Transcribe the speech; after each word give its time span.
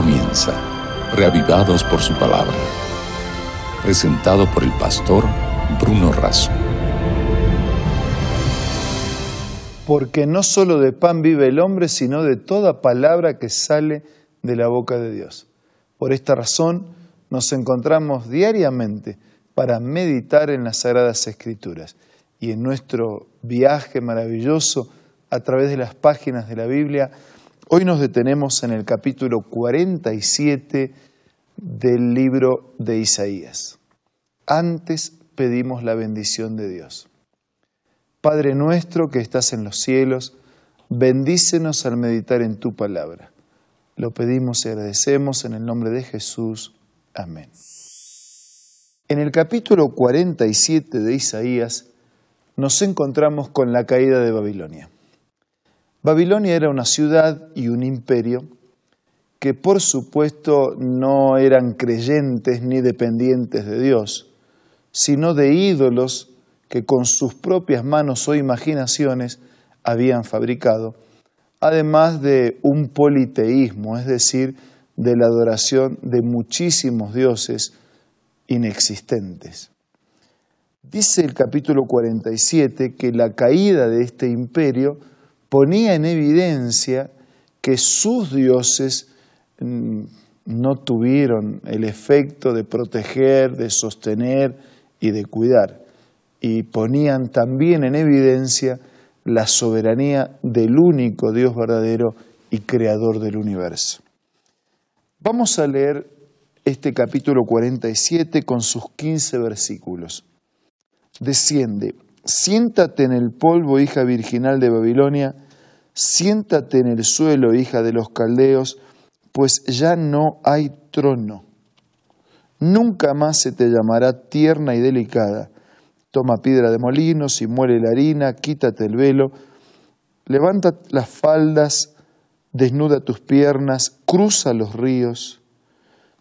comienza, 0.00 0.54
reavivados 1.16 1.82
por 1.82 1.98
su 1.98 2.14
palabra. 2.14 2.54
Presentado 3.82 4.46
por 4.54 4.62
el 4.62 4.70
pastor 4.78 5.24
Bruno 5.80 6.12
Razo. 6.12 6.52
Porque 9.88 10.24
no 10.24 10.44
solo 10.44 10.78
de 10.78 10.92
pan 10.92 11.20
vive 11.20 11.48
el 11.48 11.58
hombre, 11.58 11.88
sino 11.88 12.22
de 12.22 12.36
toda 12.36 12.80
palabra 12.80 13.40
que 13.40 13.48
sale 13.48 14.04
de 14.42 14.54
la 14.54 14.68
boca 14.68 14.98
de 14.98 15.10
Dios. 15.10 15.48
Por 15.98 16.12
esta 16.12 16.36
razón 16.36 16.86
nos 17.28 17.50
encontramos 17.50 18.30
diariamente 18.30 19.18
para 19.56 19.80
meditar 19.80 20.48
en 20.50 20.62
las 20.62 20.76
Sagradas 20.76 21.26
Escrituras 21.26 21.96
y 22.38 22.52
en 22.52 22.62
nuestro 22.62 23.26
viaje 23.42 24.00
maravilloso 24.00 24.92
a 25.28 25.40
través 25.40 25.70
de 25.70 25.76
las 25.76 25.96
páginas 25.96 26.48
de 26.48 26.54
la 26.54 26.66
Biblia. 26.66 27.10
Hoy 27.70 27.84
nos 27.84 28.00
detenemos 28.00 28.62
en 28.62 28.72
el 28.72 28.86
capítulo 28.86 29.42
47 29.42 30.94
del 31.58 32.14
libro 32.14 32.72
de 32.78 32.98
Isaías. 32.98 33.78
Antes 34.46 35.12
pedimos 35.34 35.84
la 35.84 35.94
bendición 35.94 36.56
de 36.56 36.66
Dios. 36.66 37.10
Padre 38.22 38.54
nuestro 38.54 39.10
que 39.10 39.18
estás 39.18 39.52
en 39.52 39.64
los 39.64 39.80
cielos, 39.80 40.34
bendícenos 40.88 41.84
al 41.84 41.98
meditar 41.98 42.40
en 42.40 42.56
tu 42.56 42.74
palabra. 42.74 43.32
Lo 43.96 44.12
pedimos 44.12 44.64
y 44.64 44.70
agradecemos 44.70 45.44
en 45.44 45.52
el 45.52 45.66
nombre 45.66 45.90
de 45.90 46.04
Jesús. 46.04 46.74
Amén. 47.12 47.50
En 49.08 49.18
el 49.18 49.30
capítulo 49.30 49.90
47 49.90 51.00
de 51.00 51.14
Isaías 51.14 51.84
nos 52.56 52.80
encontramos 52.80 53.50
con 53.50 53.74
la 53.74 53.84
caída 53.84 54.20
de 54.20 54.32
Babilonia. 54.32 54.88
Babilonia 56.02 56.54
era 56.54 56.70
una 56.70 56.84
ciudad 56.84 57.48
y 57.54 57.68
un 57.68 57.82
imperio 57.82 58.44
que 59.38 59.54
por 59.54 59.80
supuesto 59.80 60.74
no 60.78 61.38
eran 61.38 61.74
creyentes 61.74 62.62
ni 62.62 62.80
dependientes 62.80 63.66
de 63.66 63.80
Dios, 63.80 64.32
sino 64.92 65.34
de 65.34 65.54
ídolos 65.54 66.30
que 66.68 66.84
con 66.84 67.04
sus 67.04 67.34
propias 67.34 67.84
manos 67.84 68.28
o 68.28 68.34
imaginaciones 68.34 69.40
habían 69.82 70.24
fabricado, 70.24 70.94
además 71.60 72.20
de 72.20 72.58
un 72.62 72.88
politeísmo, 72.88 73.96
es 73.96 74.06
decir, 74.06 74.56
de 74.96 75.16
la 75.16 75.26
adoración 75.26 75.98
de 76.02 76.22
muchísimos 76.22 77.14
dioses 77.14 77.72
inexistentes. 78.48 79.70
Dice 80.82 81.24
el 81.24 81.34
capítulo 81.34 81.84
47 81.86 82.94
que 82.94 83.12
la 83.12 83.34
caída 83.34 83.88
de 83.88 84.02
este 84.02 84.28
imperio 84.28 84.98
ponía 85.48 85.94
en 85.94 86.04
evidencia 86.04 87.10
que 87.60 87.76
sus 87.76 88.34
dioses 88.34 89.08
mm, 89.60 90.02
no 90.46 90.76
tuvieron 90.76 91.60
el 91.66 91.84
efecto 91.84 92.52
de 92.52 92.64
proteger, 92.64 93.56
de 93.56 93.70
sostener 93.70 94.56
y 95.00 95.10
de 95.10 95.24
cuidar. 95.24 95.82
Y 96.40 96.62
ponían 96.62 97.28
también 97.28 97.84
en 97.84 97.94
evidencia 97.94 98.78
la 99.24 99.46
soberanía 99.46 100.38
del 100.42 100.78
único 100.78 101.32
Dios 101.32 101.54
verdadero 101.54 102.14
y 102.50 102.60
creador 102.60 103.20
del 103.20 103.36
universo. 103.36 104.02
Vamos 105.20 105.58
a 105.58 105.66
leer 105.66 106.08
este 106.64 106.92
capítulo 106.92 107.42
47 107.44 108.42
con 108.44 108.60
sus 108.60 108.84
15 108.96 109.38
versículos. 109.38 110.24
Desciende, 111.20 111.94
Siéntate 112.28 113.04
en 113.04 113.12
el 113.12 113.30
polvo, 113.30 113.80
hija 113.80 114.04
virginal 114.04 114.60
de 114.60 114.68
Babilonia, 114.68 115.34
siéntate 115.94 116.78
en 116.78 116.88
el 116.88 117.02
suelo, 117.02 117.54
hija 117.54 117.82
de 117.82 117.94
los 117.94 118.10
caldeos, 118.10 118.76
pues 119.32 119.64
ya 119.66 119.96
no 119.96 120.38
hay 120.44 120.70
trono. 120.90 121.46
Nunca 122.60 123.14
más 123.14 123.38
se 123.40 123.52
te 123.52 123.70
llamará 123.70 124.28
tierna 124.28 124.74
y 124.74 124.80
delicada. 124.80 125.48
Toma 126.10 126.42
piedra 126.42 126.70
de 126.70 126.76
molinos 126.76 127.40
y 127.40 127.46
muele 127.46 127.80
la 127.80 127.92
harina, 127.92 128.34
quítate 128.34 128.84
el 128.84 128.96
velo, 128.96 129.30
levanta 130.26 130.72
las 130.90 131.08
faldas, 131.08 131.94
desnuda 132.52 133.00
tus 133.00 133.20
piernas, 133.20 134.00
cruza 134.04 134.52
los 134.52 134.74
ríos. 134.74 135.40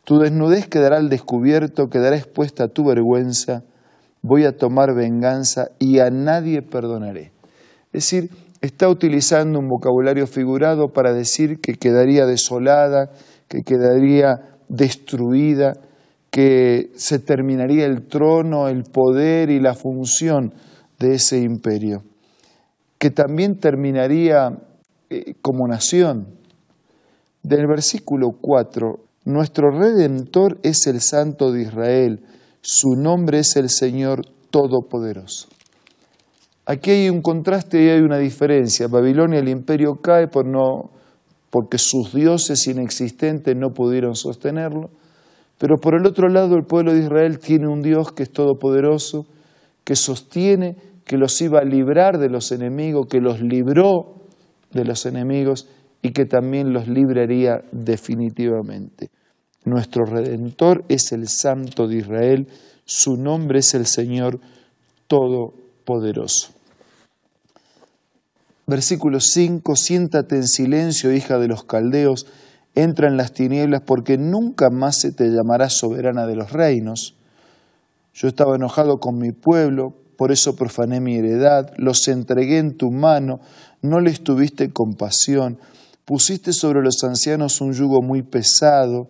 Tu 0.06 0.20
desnudez 0.20 0.70
quedará 0.70 1.00
al 1.00 1.10
descubierto, 1.10 1.90
quedará 1.90 2.16
expuesta 2.16 2.70
tu 2.70 2.86
vergüenza 2.86 3.66
voy 4.28 4.44
a 4.44 4.58
tomar 4.58 4.94
venganza 4.94 5.70
y 5.80 6.00
a 6.00 6.10
nadie 6.10 6.62
perdonaré. 6.62 7.32
Es 7.94 8.04
decir, 8.04 8.30
está 8.62 8.90
utilizando 8.90 9.60
un 9.60 9.68
vocabulario 9.68 10.28
figurado 10.28 10.94
para 10.94 11.14
decir 11.14 11.60
que 11.60 11.76
quedaría 11.76 12.26
desolada, 12.26 13.12
que 13.48 13.64
quedaría 13.64 14.58
destruida, 14.68 15.78
que 16.30 16.92
se 16.96 17.20
terminaría 17.20 17.86
el 17.86 18.08
trono, 18.08 18.68
el 18.68 18.84
poder 18.84 19.50
y 19.50 19.60
la 19.60 19.74
función 19.74 20.54
de 21.00 21.16
ese 21.16 21.40
imperio, 21.40 22.04
que 22.98 23.10
también 23.10 23.60
terminaría 23.60 24.58
eh, 25.10 25.36
como 25.42 25.68
nación. 25.68 26.28
Del 27.44 27.66
versículo 27.68 28.32
4, 28.42 29.00
nuestro 29.26 29.72
redentor 29.72 30.58
es 30.64 30.86
el 30.88 31.02
Santo 31.02 31.52
de 31.52 31.62
Israel, 31.62 32.22
su 32.62 32.96
nombre 32.96 33.40
es 33.40 33.56
el 33.56 33.70
Señor 33.70 34.22
Todopoderoso. 34.50 35.48
Aquí 36.66 36.92
hay 36.92 37.10
un 37.10 37.22
contraste 37.22 37.82
y 37.82 37.90
hay 37.90 38.02
una 38.02 38.18
diferencia. 38.18 38.88
Babilonia, 38.88 39.40
el 39.40 39.48
imperio 39.48 39.96
cae 40.02 40.28
por 40.28 40.46
no, 40.46 40.92
porque 41.50 41.78
sus 41.78 42.14
dioses 42.14 42.68
inexistentes 42.68 43.56
no 43.56 43.70
pudieron 43.70 44.16
sostenerlo. 44.16 44.90
Pero 45.58 45.78
por 45.78 45.96
el 45.96 46.06
otro 46.06 46.28
lado, 46.28 46.56
el 46.56 46.66
pueblo 46.66 46.94
de 46.94 47.00
Israel 47.00 47.40
tiene 47.40 47.68
un 47.68 47.82
Dios 47.82 48.12
que 48.12 48.24
es 48.24 48.32
todopoderoso, 48.32 49.26
que 49.84 49.96
sostiene, 49.96 50.76
que 51.06 51.18
los 51.18 51.42
iba 51.42 51.60
a 51.60 51.64
librar 51.64 52.18
de 52.18 52.30
los 52.30 52.52
enemigos, 52.52 53.08
que 53.08 53.22
los 53.22 53.42
libró 53.42 54.16
de 54.72 54.84
los 54.84 55.06
enemigos 55.06 55.70
y 56.02 56.12
que 56.12 56.26
también 56.26 56.74
los 56.74 56.88
libraría 56.88 57.62
definitivamente. 57.72 59.10
Nuestro 59.68 60.06
Redentor 60.06 60.86
es 60.88 61.12
el 61.12 61.28
Santo 61.28 61.90
de 61.90 61.98
Israel, 61.98 62.48
su 62.86 63.18
nombre 63.18 63.60
es 63.60 63.74
el 63.74 63.86
Señor 63.86 64.40
Todopoderoso. 65.08 66.52
Versículo 68.66 69.20
5, 69.20 69.76
siéntate 69.76 70.38
en 70.38 70.48
silencio, 70.48 71.12
hija 71.12 71.38
de 71.38 71.50
los 71.50 71.66
caldeos, 71.66 72.28
entra 72.76 73.10
en 73.10 73.18
las 73.18 73.34
tinieblas 73.34 73.82
porque 73.86 74.18
nunca 74.18 74.70
más 74.70 75.02
se 75.02 75.12
te 75.12 75.26
llamará 75.26 75.70
soberana 75.70 76.26
de 76.26 76.38
los 76.38 76.54
reinos. 76.54 77.18
Yo 78.14 78.30
estaba 78.30 78.56
enojado 78.56 79.00
con 79.02 79.18
mi 79.18 79.34
pueblo, 79.34 79.96
por 80.16 80.32
eso 80.32 80.56
profané 80.56 81.02
mi 81.02 81.16
heredad, 81.16 81.74
los 81.76 82.08
entregué 82.08 82.60
en 82.60 82.78
tu 82.78 82.90
mano, 82.90 83.42
no 83.82 84.00
les 84.00 84.24
tuviste 84.24 84.72
compasión, 84.72 85.60
pusiste 86.06 86.54
sobre 86.54 86.82
los 86.82 87.04
ancianos 87.04 87.60
un 87.60 87.74
yugo 87.74 88.02
muy 88.02 88.22
pesado, 88.22 89.10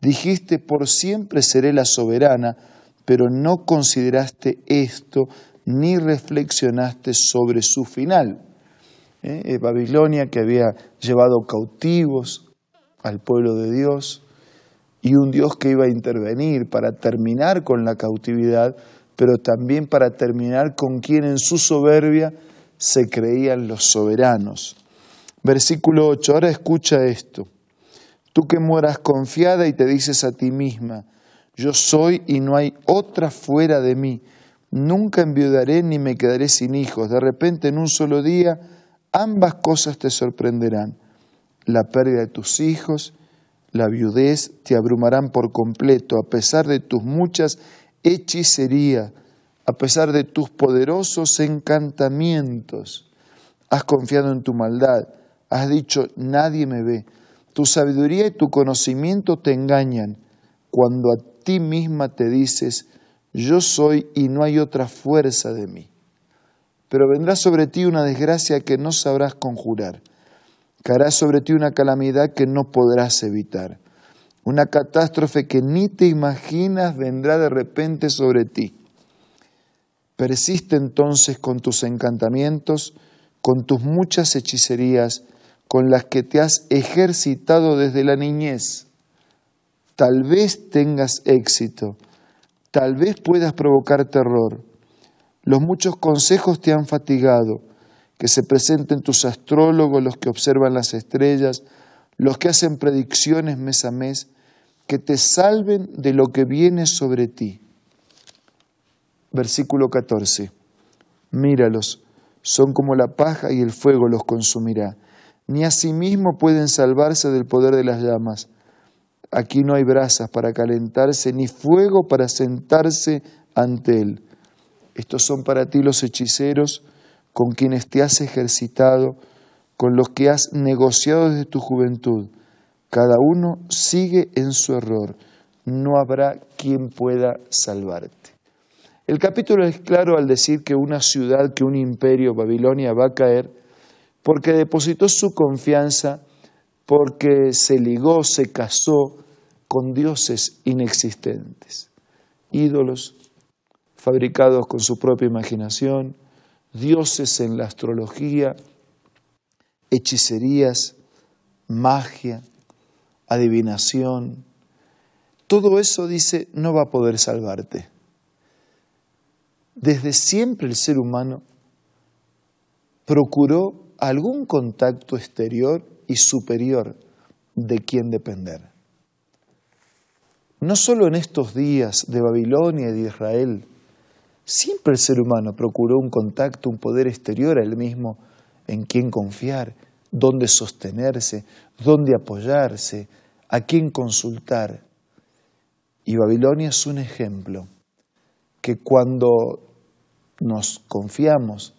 Dijiste, 0.00 0.58
por 0.58 0.88
siempre 0.88 1.42
seré 1.42 1.72
la 1.72 1.84
soberana, 1.84 2.56
pero 3.04 3.26
no 3.30 3.64
consideraste 3.64 4.58
esto 4.66 5.28
ni 5.64 5.98
reflexionaste 5.98 7.12
sobre 7.14 7.62
su 7.62 7.84
final. 7.84 8.42
¿Eh? 9.22 9.42
Eh, 9.44 9.58
Babilonia 9.58 10.26
que 10.26 10.40
había 10.40 10.74
llevado 11.00 11.40
cautivos 11.46 12.46
al 13.02 13.18
pueblo 13.18 13.54
de 13.54 13.72
Dios 13.72 14.22
y 15.02 15.14
un 15.14 15.30
Dios 15.30 15.56
que 15.56 15.70
iba 15.70 15.84
a 15.84 15.90
intervenir 15.90 16.68
para 16.68 16.92
terminar 16.92 17.64
con 17.64 17.84
la 17.84 17.96
cautividad, 17.96 18.76
pero 19.16 19.38
también 19.38 19.86
para 19.86 20.10
terminar 20.10 20.74
con 20.76 21.00
quien 21.00 21.24
en 21.24 21.38
su 21.38 21.58
soberbia 21.58 22.32
se 22.76 23.08
creían 23.08 23.66
los 23.66 23.84
soberanos. 23.84 24.76
Versículo 25.42 26.08
8, 26.08 26.32
ahora 26.32 26.50
escucha 26.50 27.04
esto. 27.06 27.48
Tú 28.38 28.46
que 28.46 28.60
mueras 28.60 28.98
confiada 29.00 29.66
y 29.66 29.72
te 29.72 29.84
dices 29.84 30.22
a 30.22 30.30
ti 30.30 30.52
misma, 30.52 31.04
yo 31.56 31.74
soy 31.74 32.22
y 32.28 32.38
no 32.38 32.54
hay 32.54 32.72
otra 32.86 33.32
fuera 33.32 33.80
de 33.80 33.96
mí. 33.96 34.22
Nunca 34.70 35.22
enviudaré 35.22 35.82
ni 35.82 35.98
me 35.98 36.14
quedaré 36.14 36.48
sin 36.48 36.76
hijos. 36.76 37.10
De 37.10 37.18
repente, 37.18 37.66
en 37.66 37.78
un 37.78 37.88
solo 37.88 38.22
día, 38.22 38.60
ambas 39.10 39.54
cosas 39.54 39.98
te 39.98 40.08
sorprenderán. 40.08 40.96
La 41.64 41.88
pérdida 41.88 42.20
de 42.20 42.26
tus 42.28 42.60
hijos, 42.60 43.12
la 43.72 43.88
viudez 43.88 44.52
te 44.62 44.76
abrumarán 44.76 45.30
por 45.30 45.50
completo, 45.50 46.16
a 46.16 46.30
pesar 46.30 46.68
de 46.68 46.78
tus 46.78 47.02
muchas 47.02 47.58
hechicerías, 48.04 49.10
a 49.66 49.72
pesar 49.72 50.12
de 50.12 50.22
tus 50.22 50.48
poderosos 50.48 51.40
encantamientos. 51.40 53.10
Has 53.68 53.82
confiado 53.82 54.30
en 54.30 54.44
tu 54.44 54.54
maldad, 54.54 55.08
has 55.50 55.68
dicho, 55.68 56.06
nadie 56.14 56.68
me 56.68 56.84
ve. 56.84 57.04
Tu 57.58 57.66
sabiduría 57.66 58.24
y 58.28 58.30
tu 58.30 58.50
conocimiento 58.50 59.36
te 59.36 59.52
engañan 59.52 60.16
cuando 60.70 61.10
a 61.10 61.16
ti 61.42 61.58
misma 61.58 62.14
te 62.14 62.28
dices, 62.28 62.86
yo 63.32 63.60
soy 63.60 64.06
y 64.14 64.28
no 64.28 64.44
hay 64.44 64.60
otra 64.60 64.86
fuerza 64.86 65.52
de 65.52 65.66
mí. 65.66 65.88
Pero 66.88 67.08
vendrá 67.08 67.34
sobre 67.34 67.66
ti 67.66 67.84
una 67.84 68.04
desgracia 68.04 68.60
que 68.60 68.78
no 68.78 68.92
sabrás 68.92 69.34
conjurar. 69.34 70.02
Caerá 70.84 71.10
sobre 71.10 71.40
ti 71.40 71.52
una 71.52 71.72
calamidad 71.72 72.32
que 72.32 72.46
no 72.46 72.70
podrás 72.70 73.24
evitar. 73.24 73.80
Una 74.44 74.66
catástrofe 74.66 75.48
que 75.48 75.60
ni 75.60 75.88
te 75.88 76.06
imaginas 76.06 76.96
vendrá 76.96 77.38
de 77.38 77.48
repente 77.48 78.08
sobre 78.08 78.44
ti. 78.44 78.76
Persiste 80.14 80.76
entonces 80.76 81.40
con 81.40 81.58
tus 81.58 81.82
encantamientos, 81.82 82.94
con 83.42 83.64
tus 83.64 83.82
muchas 83.82 84.36
hechicerías, 84.36 85.24
con 85.68 85.90
las 85.90 86.06
que 86.06 86.22
te 86.22 86.40
has 86.40 86.66
ejercitado 86.70 87.76
desde 87.76 88.02
la 88.02 88.16
niñez. 88.16 88.86
Tal 89.94 90.22
vez 90.22 90.70
tengas 90.70 91.20
éxito, 91.26 91.96
tal 92.70 92.96
vez 92.96 93.16
puedas 93.20 93.52
provocar 93.52 94.06
terror. 94.06 94.64
Los 95.44 95.60
muchos 95.60 95.96
consejos 95.96 96.60
te 96.60 96.72
han 96.72 96.86
fatigado, 96.86 97.60
que 98.16 98.28
se 98.28 98.42
presenten 98.42 99.02
tus 99.02 99.24
astrólogos, 99.24 100.02
los 100.02 100.16
que 100.16 100.30
observan 100.30 100.74
las 100.74 100.94
estrellas, 100.94 101.62
los 102.16 102.38
que 102.38 102.48
hacen 102.48 102.78
predicciones 102.78 103.58
mes 103.58 103.84
a 103.84 103.90
mes, 103.90 104.28
que 104.86 104.98
te 104.98 105.18
salven 105.18 105.90
de 105.92 106.14
lo 106.14 106.28
que 106.28 106.44
viene 106.44 106.86
sobre 106.86 107.28
ti. 107.28 107.60
Versículo 109.32 109.90
14. 109.90 110.50
Míralos, 111.30 112.02
son 112.40 112.72
como 112.72 112.94
la 112.94 113.08
paja 113.08 113.52
y 113.52 113.60
el 113.60 113.70
fuego 113.70 114.08
los 114.08 114.24
consumirá 114.24 114.96
ni 115.48 115.64
asimismo 115.64 116.36
pueden 116.38 116.68
salvarse 116.68 117.30
del 117.30 117.46
poder 117.46 117.74
de 117.74 117.82
las 117.82 118.02
llamas. 118.02 118.48
Aquí 119.30 119.62
no 119.62 119.74
hay 119.74 119.82
brasas 119.82 120.30
para 120.30 120.52
calentarse, 120.52 121.32
ni 121.32 121.48
fuego 121.48 122.06
para 122.06 122.28
sentarse 122.28 123.22
ante 123.54 124.00
él. 124.00 124.22
Estos 124.94 125.24
son 125.24 125.42
para 125.42 125.66
ti 125.66 125.82
los 125.82 126.02
hechiceros 126.02 126.84
con 127.32 127.52
quienes 127.52 127.88
te 127.88 128.02
has 128.02 128.20
ejercitado, 128.20 129.16
con 129.76 129.96
los 129.96 130.10
que 130.10 130.28
has 130.28 130.52
negociado 130.52 131.30
desde 131.30 131.44
tu 131.44 131.60
juventud. 131.60 132.28
Cada 132.90 133.16
uno 133.18 133.58
sigue 133.68 134.28
en 134.34 134.52
su 134.52 134.74
error. 134.74 135.16
No 135.64 135.98
habrá 135.98 136.40
quien 136.56 136.88
pueda 136.88 137.34
salvarte. 137.48 138.34
El 139.06 139.18
capítulo 139.18 139.64
es 139.64 139.78
claro 139.80 140.18
al 140.18 140.26
decir 140.26 140.62
que 140.62 140.74
una 140.74 141.00
ciudad, 141.00 141.54
que 141.54 141.64
un 141.64 141.76
imperio, 141.76 142.34
Babilonia, 142.34 142.92
va 142.92 143.06
a 143.06 143.14
caer 143.14 143.57
porque 144.28 144.52
depositó 144.52 145.08
su 145.08 145.32
confianza, 145.32 146.20
porque 146.84 147.54
se 147.54 147.78
ligó, 147.78 148.22
se 148.24 148.52
casó 148.52 149.24
con 149.66 149.94
dioses 149.94 150.60
inexistentes, 150.64 151.90
ídolos 152.52 153.16
fabricados 153.96 154.66
con 154.66 154.80
su 154.80 154.98
propia 154.98 155.28
imaginación, 155.28 156.14
dioses 156.74 157.40
en 157.40 157.56
la 157.56 157.64
astrología, 157.64 158.54
hechicerías, 159.90 160.96
magia, 161.66 162.42
adivinación. 163.28 164.44
Todo 165.46 165.78
eso 165.78 166.06
dice 166.06 166.48
no 166.52 166.74
va 166.74 166.82
a 166.82 166.90
poder 166.90 167.18
salvarte. 167.18 167.88
Desde 169.74 170.12
siempre 170.12 170.68
el 170.68 170.76
ser 170.76 170.98
humano 170.98 171.40
procuró 173.06 173.87
algún 173.98 174.46
contacto 174.46 175.16
exterior 175.16 175.84
y 176.06 176.16
superior 176.16 176.96
de 177.54 177.78
quien 177.78 178.10
depender. 178.10 178.70
No 180.60 180.76
solo 180.76 181.06
en 181.06 181.14
estos 181.14 181.54
días 181.54 182.06
de 182.08 182.20
Babilonia 182.20 182.88
y 182.88 182.92
de 182.92 183.08
Israel, 183.08 183.64
siempre 184.44 184.92
el 184.92 184.98
ser 184.98 185.20
humano 185.20 185.52
procuró 185.54 185.96
un 185.98 186.10
contacto, 186.10 186.70
un 186.70 186.78
poder 186.78 187.06
exterior 187.06 187.58
a 187.58 187.64
él 187.64 187.76
mismo 187.76 188.18
en 188.66 188.84
quien 188.84 189.10
confiar, 189.10 189.74
dónde 190.10 190.48
sostenerse, 190.48 191.44
dónde 191.84 192.12
apoyarse, 192.14 193.08
a 193.48 193.60
quién 193.60 193.90
consultar. 193.90 194.82
Y 196.04 196.16
Babilonia 196.16 196.68
es 196.68 196.86
un 196.86 196.98
ejemplo 196.98 197.66
que 198.60 198.78
cuando 198.78 199.28
nos 200.40 200.80
confiamos, 200.88 201.74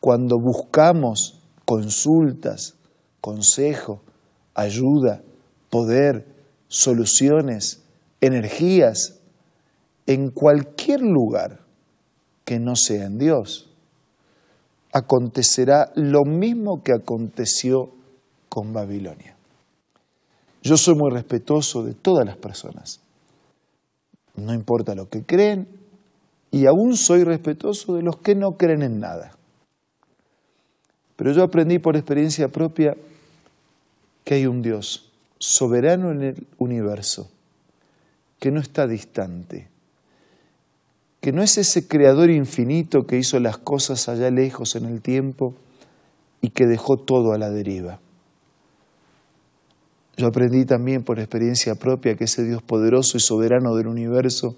cuando 0.00 0.36
buscamos 0.38 1.35
consultas, 1.66 2.76
consejo, 3.20 4.00
ayuda, 4.54 5.20
poder, 5.68 6.26
soluciones, 6.68 7.82
energías, 8.22 9.20
en 10.06 10.30
cualquier 10.30 11.00
lugar 11.00 11.60
que 12.44 12.58
no 12.60 12.76
sea 12.76 13.04
en 13.04 13.18
Dios, 13.18 13.68
acontecerá 14.92 15.90
lo 15.96 16.24
mismo 16.24 16.82
que 16.82 16.92
aconteció 16.92 17.90
con 18.48 18.72
Babilonia. 18.72 19.36
Yo 20.62 20.76
soy 20.76 20.94
muy 20.94 21.10
respetuoso 21.10 21.82
de 21.82 21.94
todas 21.94 22.24
las 22.24 22.36
personas, 22.36 23.00
no 24.36 24.54
importa 24.54 24.94
lo 24.94 25.08
que 25.08 25.24
creen, 25.24 25.68
y 26.50 26.66
aún 26.66 26.96
soy 26.96 27.24
respetuoso 27.24 27.94
de 27.94 28.02
los 28.02 28.18
que 28.18 28.34
no 28.34 28.52
creen 28.52 28.82
en 28.82 29.00
nada. 29.00 29.35
Pero 31.16 31.32
yo 31.32 31.42
aprendí 31.42 31.78
por 31.78 31.96
experiencia 31.96 32.48
propia 32.48 32.96
que 34.24 34.34
hay 34.34 34.46
un 34.46 34.62
Dios 34.62 35.10
soberano 35.38 36.10
en 36.10 36.22
el 36.22 36.46
universo, 36.58 37.30
que 38.38 38.50
no 38.50 38.60
está 38.60 38.86
distante, 38.86 39.68
que 41.20 41.32
no 41.32 41.42
es 41.42 41.58
ese 41.58 41.88
creador 41.88 42.30
infinito 42.30 43.06
que 43.06 43.18
hizo 43.18 43.40
las 43.40 43.58
cosas 43.58 44.08
allá 44.08 44.30
lejos 44.30 44.76
en 44.76 44.84
el 44.84 45.00
tiempo 45.00 45.54
y 46.40 46.50
que 46.50 46.66
dejó 46.66 46.98
todo 46.98 47.32
a 47.32 47.38
la 47.38 47.50
deriva. 47.50 47.98
Yo 50.16 50.26
aprendí 50.26 50.64
también 50.64 51.02
por 51.02 51.18
experiencia 51.18 51.74
propia 51.74 52.14
que 52.14 52.24
ese 52.24 52.44
Dios 52.44 52.62
poderoso 52.62 53.16
y 53.16 53.20
soberano 53.20 53.74
del 53.74 53.86
universo 53.86 54.56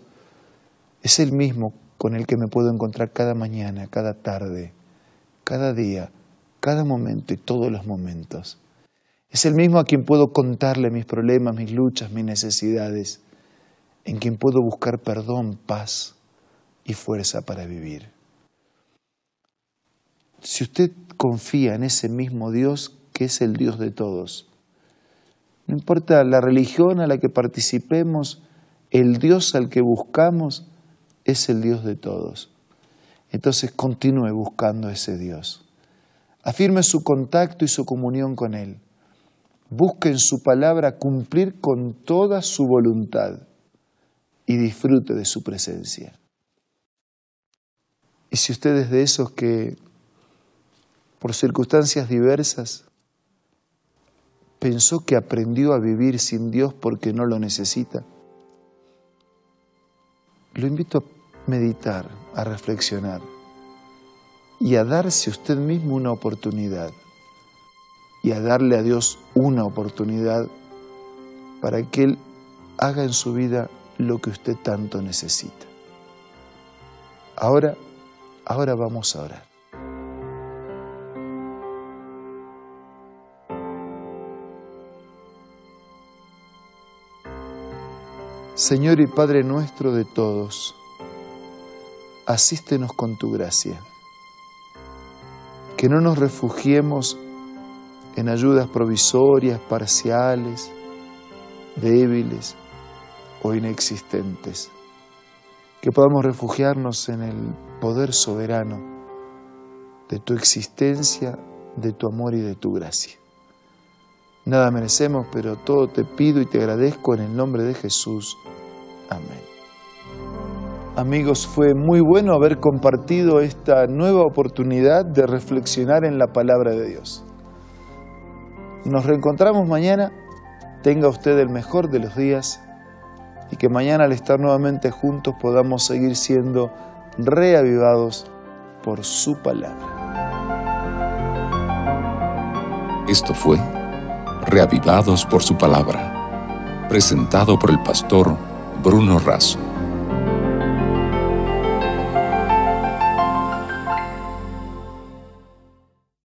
es 1.03 1.19
el 1.19 1.33
mismo 1.33 1.73
con 1.97 2.15
el 2.15 2.27
que 2.27 2.37
me 2.37 2.47
puedo 2.47 2.71
encontrar 2.71 3.11
cada 3.13 3.35
mañana, 3.35 3.89
cada 3.89 4.15
tarde, 4.15 4.73
cada 5.43 5.73
día, 5.75 6.11
cada 6.69 6.85
momento 6.85 7.33
y 7.33 7.39
todos 7.39 7.73
los 7.73 7.87
momentos. 7.87 8.59
Es 9.31 9.47
el 9.47 9.55
mismo 9.55 9.79
a 9.79 9.85
quien 9.85 10.05
puedo 10.05 10.35
contarle 10.35 10.91
mis 10.91 11.07
problemas, 11.07 11.57
mis 11.57 11.73
luchas, 11.73 12.13
mis 12.13 12.27
necesidades, 12.27 13.23
en 14.05 14.19
quien 14.19 14.37
puedo 14.37 14.61
buscar 14.63 14.99
perdón, 14.99 15.59
paz 15.65 16.15
y 16.85 16.93
fuerza 16.93 17.41
para 17.41 17.65
vivir. 17.65 18.11
Si 20.43 20.63
usted 20.63 20.93
confía 21.17 21.75
en 21.75 21.85
ese 21.85 22.11
mismo 22.11 22.53
Dios, 22.53 22.99
que 23.15 23.25
es 23.25 23.41
el 23.41 23.55
Dios 23.55 23.79
de 23.79 23.91
todos, 23.91 24.47
no 25.67 25.75
importa 25.75 26.23
la 26.23 26.43
religión 26.43 27.01
a 27.01 27.07
la 27.07 27.17
que 27.17 27.31
participemos, 27.31 28.43
el 28.91 29.17
Dios 29.17 29.55
al 29.55 29.71
que 29.71 29.81
buscamos 29.81 30.69
es 31.25 31.49
el 31.49 31.63
Dios 31.63 31.83
de 31.83 31.97
todos. 31.97 32.51
Entonces 33.31 33.73
continúe 33.73 34.31
buscando 34.35 34.91
ese 34.91 35.17
Dios. 35.17 35.65
Afirme 36.43 36.83
su 36.83 37.03
contacto 37.03 37.65
y 37.65 37.69
su 37.69 37.85
comunión 37.85 38.37
con 38.37 38.55
Él. 38.55 38.81
Busque 39.71 40.09
en 40.09 40.19
su 40.19 40.43
palabra 40.43 40.97
cumplir 40.97 41.61
con 41.61 41.95
toda 42.05 42.43
su 42.43 42.65
voluntad 42.65 43.41
y 44.47 44.57
disfrute 44.57 45.15
de 45.15 45.25
su 45.25 45.43
presencia. 45.43 46.19
Y 48.31 48.37
si 48.37 48.53
usted 48.53 48.77
es 48.77 48.91
de 48.91 49.03
esos 49.03 49.31
que, 49.33 49.77
por 51.19 51.35
circunstancias 51.35 52.09
diversas, 52.09 52.85
pensó 54.59 55.01
que 55.01 55.17
aprendió 55.17 55.73
a 55.73 55.81
vivir 55.81 56.19
sin 56.19 56.51
Dios 56.51 56.73
porque 56.73 57.13
no 57.13 57.27
lo 57.27 57.39
necesita, 57.39 58.05
lo 60.55 60.67
invito 60.67 60.99
a 60.99 61.51
meditar, 61.51 62.09
a 62.35 62.45
reflexionar 62.45 63.21
y 64.61 64.77
a 64.77 64.85
darse 64.85 65.31
usted 65.31 65.57
mismo 65.57 65.95
una 65.95 66.11
oportunidad 66.11 66.93
y 68.23 68.33
a 68.33 68.41
darle 68.41 68.77
a 68.77 68.83
Dios 68.83 69.19
una 69.35 69.65
oportunidad 69.65 70.47
para 71.61 71.83
que 71.83 72.03
Él 72.05 72.19
haga 72.77 73.05
en 73.05 73.13
su 73.13 73.33
vida 73.33 73.71
lo 73.99 74.19
que 74.19 74.31
usted 74.31 74.57
tanto 74.57 75.01
necesita. 75.01 75.67
Ahora, 77.37 77.77
ahora 78.45 78.75
vamos 78.75 79.15
a 79.15 79.23
orar. 79.23 79.49
Señor 88.55 88.99
y 88.99 89.07
Padre 89.07 89.45
nuestro 89.45 89.93
de 89.93 90.05
todos, 90.05 90.75
asístenos 92.27 92.93
con 92.93 93.17
tu 93.17 93.31
gracia 93.31 93.81
que 95.79 95.89
no 95.89 96.01
nos 96.01 96.19
refugiemos 96.19 97.17
en 98.17 98.29
ayudas 98.29 98.69
provisorias, 98.69 99.61
parciales, 99.61 100.73
débiles 101.77 102.57
o 103.45 103.55
inexistentes, 103.55 104.73
que 105.81 105.93
podamos 105.93 106.25
refugiarnos 106.25 107.09
en 107.09 107.23
el 107.23 107.55
poder 107.81 108.13
soberano 108.13 108.81
de 110.09 110.19
tu 110.19 110.35
existencia, 110.35 111.39
de 111.77 111.93
tu 111.93 112.09
amor 112.09 112.35
y 112.35 112.41
de 112.41 112.57
tu 112.57 112.73
gracia. 112.73 113.17
Nada 114.47 114.73
merecemos, 114.73 115.29
pero 115.31 115.55
todo 115.55 115.87
te 115.87 116.05
pido 116.05 116.41
y 116.41 116.47
te 116.47 116.59
agradezco 116.59 117.15
en 117.15 117.21
el 117.21 117.37
nombre 117.37 117.63
de 117.63 117.75
Jesús. 117.75 118.37
Amén. 119.11 119.48
Amigos, 120.99 121.47
fue 121.47 121.75
muy 121.77 122.01
bueno 122.01 122.35
haber 122.35 122.59
compartido 122.59 123.39
esta 123.39 123.87
nueva 123.87 124.23
oportunidad 124.23 125.07
de 125.07 125.29
reflexionar 125.29 126.05
en 126.05 126.19
la 126.19 126.27
palabra 126.33 126.73
de 126.73 126.89
Dios. 126.89 127.25
Nos 128.85 129.07
reencontramos 129.07 129.69
mañana. 129.69 130.11
Tenga 130.83 131.07
usted 131.07 131.39
el 131.39 131.51
mejor 131.51 131.89
de 131.89 132.01
los 132.01 132.17
días 132.17 132.61
y 133.53 133.57
que 133.57 133.69
mañana 133.69 134.07
al 134.07 134.13
estar 134.13 134.41
nuevamente 134.41 134.91
juntos 134.91 135.35
podamos 135.41 135.85
seguir 135.85 136.17
siendo 136.17 136.73
reavivados 137.17 138.29
por 138.83 139.05
su 139.05 139.37
palabra. 139.37 139.87
Esto 143.07 143.35
fue 143.35 143.57
Reavivados 144.47 145.25
por 145.27 145.45
su 145.45 145.57
palabra, 145.57 146.89
presentado 146.89 147.57
por 147.57 147.71
el 147.71 147.81
pastor 147.85 148.37
Bruno 148.83 149.21
Razo. 149.21 149.68